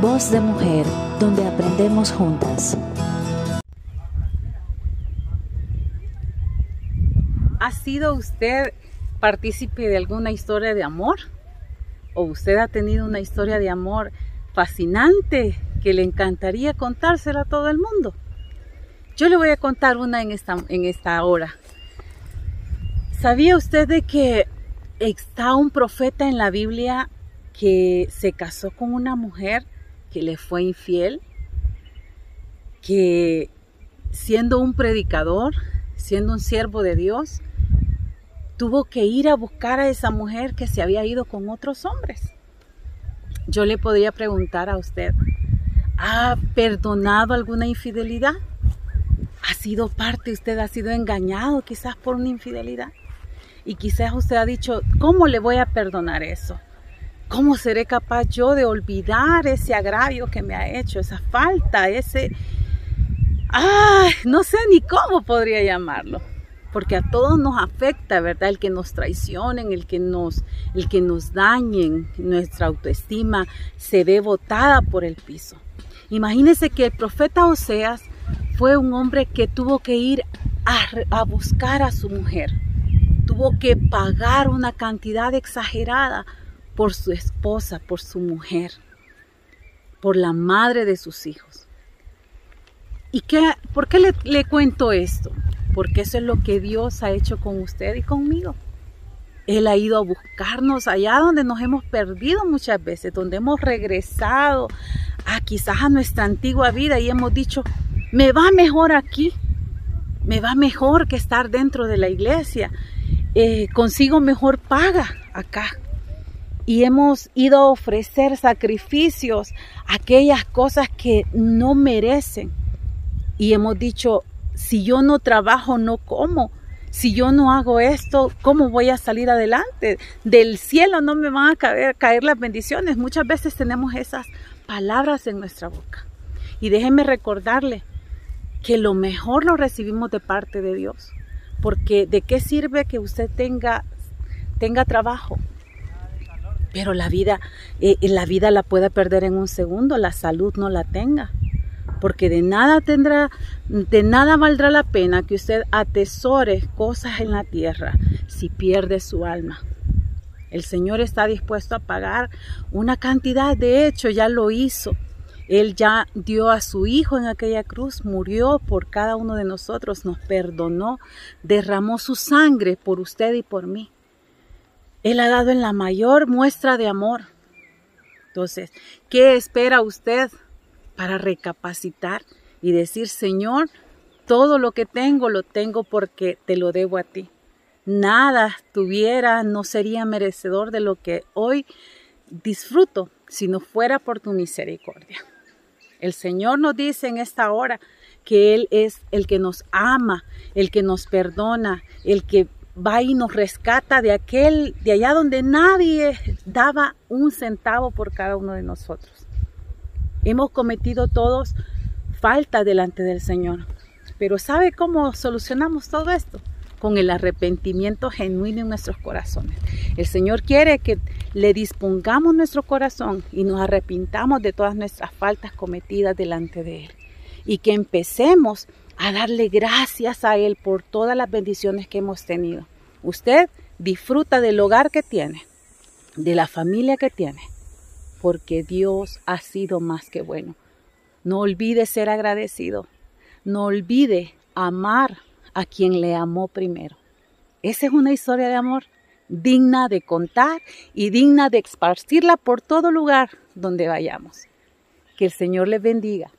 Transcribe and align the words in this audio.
Voz 0.00 0.30
de 0.30 0.38
mujer, 0.38 0.86
donde 1.18 1.44
aprendemos 1.44 2.12
juntas. 2.12 2.78
¿Ha 7.58 7.72
sido 7.72 8.14
usted 8.14 8.74
partícipe 9.18 9.88
de 9.88 9.96
alguna 9.96 10.30
historia 10.30 10.72
de 10.74 10.84
amor? 10.84 11.18
¿O 12.14 12.22
usted 12.22 12.58
ha 12.58 12.68
tenido 12.68 13.06
una 13.06 13.18
historia 13.18 13.58
de 13.58 13.70
amor 13.70 14.12
fascinante 14.54 15.58
que 15.82 15.92
le 15.92 16.04
encantaría 16.04 16.74
contársela 16.74 17.40
a 17.40 17.44
todo 17.44 17.68
el 17.68 17.78
mundo? 17.78 18.14
Yo 19.16 19.28
le 19.28 19.36
voy 19.36 19.48
a 19.48 19.56
contar 19.56 19.96
una 19.96 20.22
en 20.22 20.30
esta, 20.30 20.58
en 20.68 20.84
esta 20.84 21.24
hora. 21.24 21.56
¿Sabía 23.20 23.56
usted 23.56 23.88
de 23.88 24.02
que 24.02 24.46
está 25.00 25.56
un 25.56 25.70
profeta 25.70 26.28
en 26.28 26.38
la 26.38 26.50
Biblia 26.50 27.10
que 27.52 28.06
se 28.12 28.32
casó 28.32 28.70
con 28.70 28.94
una 28.94 29.16
mujer 29.16 29.66
que 30.10 30.22
le 30.22 30.36
fue 30.36 30.62
infiel? 30.62 31.20
Que 32.80 33.50
siendo 34.10 34.58
un 34.58 34.74
predicador, 34.74 35.54
siendo 35.96 36.32
un 36.32 36.40
siervo 36.40 36.82
de 36.82 36.96
Dios, 36.96 37.40
tuvo 38.56 38.84
que 38.84 39.04
ir 39.04 39.28
a 39.28 39.34
buscar 39.34 39.80
a 39.80 39.88
esa 39.88 40.10
mujer 40.10 40.54
que 40.54 40.66
se 40.66 40.82
había 40.82 41.04
ido 41.04 41.24
con 41.24 41.48
otros 41.48 41.84
hombres. 41.84 42.34
Yo 43.46 43.64
le 43.64 43.78
podría 43.78 44.12
preguntar 44.12 44.68
a 44.68 44.76
usted, 44.76 45.14
¿ha 45.96 46.36
perdonado 46.54 47.34
alguna 47.34 47.66
infidelidad? 47.66 48.34
¿Ha 49.48 49.54
sido 49.54 49.88
parte, 49.88 50.32
usted 50.32 50.58
ha 50.58 50.68
sido 50.68 50.90
engañado 50.90 51.62
quizás 51.62 51.96
por 51.96 52.16
una 52.16 52.28
infidelidad? 52.28 52.92
Y 53.64 53.76
quizás 53.76 54.12
usted 54.12 54.36
ha 54.36 54.44
dicho, 54.44 54.80
¿cómo 54.98 55.26
le 55.26 55.38
voy 55.38 55.56
a 55.56 55.66
perdonar 55.66 56.22
eso? 56.22 56.58
¿Cómo 57.28 57.56
seré 57.56 57.84
capaz 57.84 58.28
yo 58.28 58.54
de 58.54 58.64
olvidar 58.64 59.46
ese 59.46 59.74
agravio 59.74 60.26
que 60.26 60.42
me 60.42 60.54
ha 60.54 60.68
hecho, 60.78 61.00
esa 61.00 61.18
falta, 61.30 61.88
ese... 61.88 62.34
¡Ay! 63.50 64.12
No 64.24 64.42
sé 64.44 64.58
ni 64.70 64.80
cómo 64.80 65.22
podría 65.22 65.62
llamarlo 65.62 66.20
porque 66.72 66.96
a 66.96 67.02
todos 67.02 67.38
nos 67.38 67.60
afecta, 67.62 68.20
¿verdad? 68.20 68.50
El 68.50 68.58
que 68.58 68.70
nos 68.70 68.92
traicionen, 68.92 69.72
el 69.72 69.86
que 69.86 69.98
nos, 69.98 70.44
el 70.74 70.88
que 70.88 71.00
nos 71.00 71.32
dañen, 71.32 72.08
nuestra 72.18 72.66
autoestima 72.66 73.46
se 73.76 74.04
ve 74.04 74.20
botada 74.20 74.82
por 74.82 75.04
el 75.04 75.14
piso. 75.14 75.56
Imagínense 76.10 76.70
que 76.70 76.86
el 76.86 76.92
profeta 76.92 77.46
Oseas 77.46 78.02
fue 78.56 78.76
un 78.76 78.92
hombre 78.92 79.26
que 79.26 79.46
tuvo 79.46 79.78
que 79.78 79.96
ir 79.96 80.22
a, 80.64 80.86
a 81.10 81.24
buscar 81.24 81.82
a 81.82 81.90
su 81.90 82.08
mujer, 82.10 82.52
tuvo 83.26 83.58
que 83.58 83.76
pagar 83.76 84.48
una 84.48 84.72
cantidad 84.72 85.34
exagerada 85.34 86.26
por 86.78 86.94
su 86.94 87.12
esposa, 87.12 87.78
por 87.78 88.00
su 88.00 88.20
mujer, 88.20 88.70
por 90.00 90.16
la 90.16 90.32
madre 90.32 90.86
de 90.86 90.96
sus 90.96 91.26
hijos. 91.26 91.66
¿Y 93.12 93.20
qué, 93.20 93.42
por 93.74 93.88
qué 93.88 93.98
le, 93.98 94.14
le 94.24 94.44
cuento 94.44 94.92
esto? 94.92 95.30
porque 95.78 96.00
eso 96.00 96.18
es 96.18 96.24
lo 96.24 96.42
que 96.42 96.58
Dios 96.58 97.04
ha 97.04 97.12
hecho 97.12 97.36
con 97.38 97.62
usted 97.62 97.94
y 97.94 98.02
conmigo. 98.02 98.56
Él 99.46 99.68
ha 99.68 99.76
ido 99.76 99.96
a 99.96 100.00
buscarnos 100.00 100.88
allá 100.88 101.20
donde 101.20 101.44
nos 101.44 101.60
hemos 101.60 101.84
perdido 101.84 102.44
muchas 102.44 102.82
veces, 102.82 103.12
donde 103.12 103.36
hemos 103.36 103.60
regresado 103.60 104.66
a 105.24 105.40
quizás 105.40 105.80
a 105.80 105.88
nuestra 105.88 106.24
antigua 106.24 106.72
vida 106.72 106.98
y 106.98 107.08
hemos 107.08 107.32
dicho, 107.32 107.62
me 108.10 108.32
va 108.32 108.50
mejor 108.50 108.90
aquí, 108.90 109.32
me 110.24 110.40
va 110.40 110.56
mejor 110.56 111.06
que 111.06 111.14
estar 111.14 111.48
dentro 111.48 111.86
de 111.86 111.96
la 111.96 112.08
iglesia, 112.08 112.72
eh, 113.36 113.68
consigo 113.72 114.18
mejor 114.18 114.58
paga 114.58 115.06
acá. 115.32 115.78
Y 116.68 116.84
hemos 116.84 117.30
ido 117.34 117.56
a 117.56 117.70
ofrecer 117.70 118.36
sacrificios, 118.36 119.54
aquellas 119.86 120.44
cosas 120.44 120.90
que 120.90 121.24
no 121.32 121.74
merecen. 121.74 122.52
Y 123.38 123.54
hemos 123.54 123.78
dicho, 123.78 124.22
si 124.52 124.84
yo 124.84 125.00
no 125.00 125.18
trabajo, 125.18 125.78
no 125.78 125.96
como. 125.96 126.50
Si 126.90 127.14
yo 127.14 127.32
no 127.32 127.52
hago 127.52 127.80
esto, 127.80 128.30
¿cómo 128.42 128.68
voy 128.68 128.90
a 128.90 128.98
salir 128.98 129.30
adelante? 129.30 129.96
Del 130.24 130.58
cielo 130.58 131.00
no 131.00 131.14
me 131.14 131.30
van 131.30 131.52
a 131.52 131.56
caer, 131.56 131.96
caer 131.96 132.22
las 132.22 132.38
bendiciones. 132.38 132.98
Muchas 132.98 133.26
veces 133.26 133.54
tenemos 133.54 133.94
esas 133.94 134.26
palabras 134.66 135.26
en 135.26 135.40
nuestra 135.40 135.68
boca. 135.68 136.04
Y 136.60 136.68
déjenme 136.68 137.02
recordarle 137.02 137.82
que 138.62 138.76
lo 138.76 138.92
mejor 138.92 139.46
lo 139.46 139.56
recibimos 139.56 140.10
de 140.10 140.20
parte 140.20 140.60
de 140.60 140.74
Dios. 140.74 141.12
Porque 141.62 142.06
de 142.06 142.20
qué 142.20 142.40
sirve 142.40 142.84
que 142.84 142.98
usted 142.98 143.30
tenga, 143.34 143.86
tenga 144.58 144.84
trabajo, 144.84 145.38
pero 146.72 146.94
la 146.94 147.08
vida, 147.08 147.40
eh, 147.80 147.96
la 148.02 148.26
vida 148.26 148.50
la 148.50 148.62
puede 148.62 148.90
perder 148.90 149.24
en 149.24 149.34
un 149.34 149.48
segundo, 149.48 149.98
la 149.98 150.12
salud 150.12 150.54
no 150.56 150.68
la 150.68 150.84
tenga 150.84 151.30
porque 152.00 152.28
de 152.28 152.42
nada 152.42 152.80
tendrá, 152.80 153.30
de 153.68 154.02
nada 154.02 154.36
valdrá 154.36 154.70
la 154.70 154.84
pena 154.84 155.22
que 155.22 155.34
usted 155.34 155.62
atesore 155.70 156.68
cosas 156.76 157.20
en 157.20 157.32
la 157.32 157.44
tierra 157.44 157.94
si 158.26 158.48
pierde 158.48 159.00
su 159.00 159.24
alma. 159.24 159.60
El 160.50 160.64
Señor 160.64 161.00
está 161.00 161.26
dispuesto 161.26 161.74
a 161.74 161.80
pagar 161.80 162.30
una 162.72 162.96
cantidad, 162.96 163.56
de 163.56 163.86
hecho 163.86 164.08
ya 164.08 164.28
lo 164.28 164.50
hizo. 164.50 164.92
Él 165.46 165.74
ya 165.74 166.06
dio 166.14 166.50
a 166.50 166.60
su 166.60 166.86
Hijo 166.86 167.18
en 167.18 167.26
aquella 167.26 167.64
cruz, 167.64 168.04
murió 168.04 168.58
por 168.58 168.90
cada 168.90 169.16
uno 169.16 169.34
de 169.34 169.44
nosotros, 169.44 170.04
nos 170.04 170.18
perdonó, 170.18 170.98
derramó 171.42 171.98
su 171.98 172.16
sangre 172.16 172.76
por 172.76 173.00
usted 173.00 173.34
y 173.34 173.42
por 173.42 173.66
mí. 173.66 173.90
Él 175.02 175.20
ha 175.20 175.28
dado 175.28 175.50
en 175.50 175.60
la 175.60 175.72
mayor 175.72 176.26
muestra 176.26 176.76
de 176.76 176.86
amor. 176.86 177.22
Entonces, 178.28 178.72
¿qué 179.08 179.34
espera 179.34 179.80
usted 179.80 180.30
para 180.96 181.16
recapacitar 181.16 182.22
y 182.60 182.72
decir, 182.72 183.08
Señor, 183.08 183.70
todo 184.26 184.58
lo 184.58 184.72
que 184.72 184.84
tengo 184.84 185.30
lo 185.30 185.42
tengo 185.42 185.84
porque 185.84 186.38
te 186.44 186.56
lo 186.56 186.72
debo 186.72 186.98
a 186.98 187.04
ti. 187.04 187.30
Nada 187.86 188.56
tuviera, 188.72 189.42
no 189.42 189.64
sería 189.64 190.04
merecedor 190.04 190.70
de 190.70 190.80
lo 190.80 190.96
que 190.96 191.24
hoy 191.34 191.64
disfruto 192.30 193.10
si 193.28 193.48
no 193.48 193.60
fuera 193.60 193.98
por 193.98 194.20
tu 194.20 194.32
misericordia. 194.32 195.18
El 196.00 196.12
Señor 196.12 196.58
nos 196.58 196.76
dice 196.76 197.08
en 197.08 197.18
esta 197.18 197.50
hora 197.52 197.80
que 198.24 198.54
Él 198.54 198.68
es 198.70 199.02
el 199.10 199.26
que 199.26 199.38
nos 199.38 199.64
ama, 199.70 200.24
el 200.54 200.70
que 200.70 200.82
nos 200.82 201.06
perdona, 201.06 201.82
el 202.04 202.24
que 202.24 202.48
va 202.84 203.02
y 203.02 203.14
nos 203.14 203.34
rescata 203.34 204.02
de 204.02 204.12
aquel, 204.12 204.74
de 204.82 204.92
allá 204.92 205.12
donde 205.12 205.42
nadie 205.42 206.18
daba 206.44 206.94
un 207.08 207.30
centavo 207.30 207.90
por 207.90 208.12
cada 208.12 208.36
uno 208.36 208.52
de 208.52 208.62
nosotros. 208.62 209.26
Hemos 210.24 210.50
cometido 210.50 211.08
todos 211.08 211.54
falta 212.20 212.64
delante 212.64 213.02
del 213.02 213.20
Señor. 213.20 213.66
Pero 214.18 214.38
¿sabe 214.38 214.72
cómo 214.72 215.12
solucionamos 215.12 215.88
todo 215.88 216.10
esto? 216.10 216.40
Con 216.80 216.98
el 216.98 217.10
arrepentimiento 217.10 218.10
genuino 218.10 218.60
en 218.60 218.68
nuestros 218.68 218.96
corazones. 218.98 219.56
El 219.96 220.06
Señor 220.06 220.42
quiere 220.42 220.78
que 220.78 220.98
le 221.34 221.52
dispongamos 221.52 222.34
nuestro 222.34 222.62
corazón 222.62 223.22
y 223.32 223.44
nos 223.44 223.60
arrepintamos 223.60 224.42
de 224.42 224.52
todas 224.52 224.74
nuestras 224.74 225.12
faltas 225.12 225.52
cometidas 225.52 226.16
delante 226.16 226.62
de 226.62 226.86
Él. 226.86 226.90
Y 227.44 227.58
que 227.58 227.72
empecemos 227.72 228.66
a 228.66 228.87
darle 229.12 229.48
gracias 229.48 230.24
a 230.24 230.36
Él 230.36 230.56
por 230.56 230.82
todas 230.82 231.16
las 231.16 231.30
bendiciones 231.30 231.88
que 231.88 231.98
hemos 231.98 232.24
tenido. 232.24 232.66
Usted 233.02 233.48
disfruta 233.78 234.40
del 234.40 234.60
hogar 234.60 234.90
que 234.90 235.02
tiene, 235.02 235.42
de 236.16 236.34
la 236.34 236.46
familia 236.46 236.96
que 236.96 237.10
tiene, 237.10 237.40
porque 238.20 238.62
Dios 238.62 239.20
ha 239.26 239.38
sido 239.38 239.80
más 239.80 240.10
que 240.10 240.22
bueno. 240.22 240.56
No 241.24 241.40
olvide 241.40 241.86
ser 241.86 242.08
agradecido. 242.08 242.86
No 243.44 243.64
olvide 243.64 244.34
amar 244.54 245.18
a 245.54 245.64
quien 245.64 246.00
le 246.00 246.14
amó 246.14 246.48
primero. 246.48 246.96
Esa 247.62 247.86
es 247.86 247.92
una 247.92 248.12
historia 248.12 248.48
de 248.48 248.54
amor 248.54 248.84
digna 249.28 249.88
de 249.88 250.00
contar 250.00 250.62
y 250.94 251.10
digna 251.10 251.50
de 251.50 251.58
esparcirla 251.58 252.36
por 252.36 252.60
todo 252.62 252.90
lugar 252.90 253.30
donde 253.54 253.88
vayamos. 253.88 254.44
Que 255.16 255.26
el 255.26 255.32
Señor 255.32 255.68
les 255.68 255.82
bendiga 255.82 256.30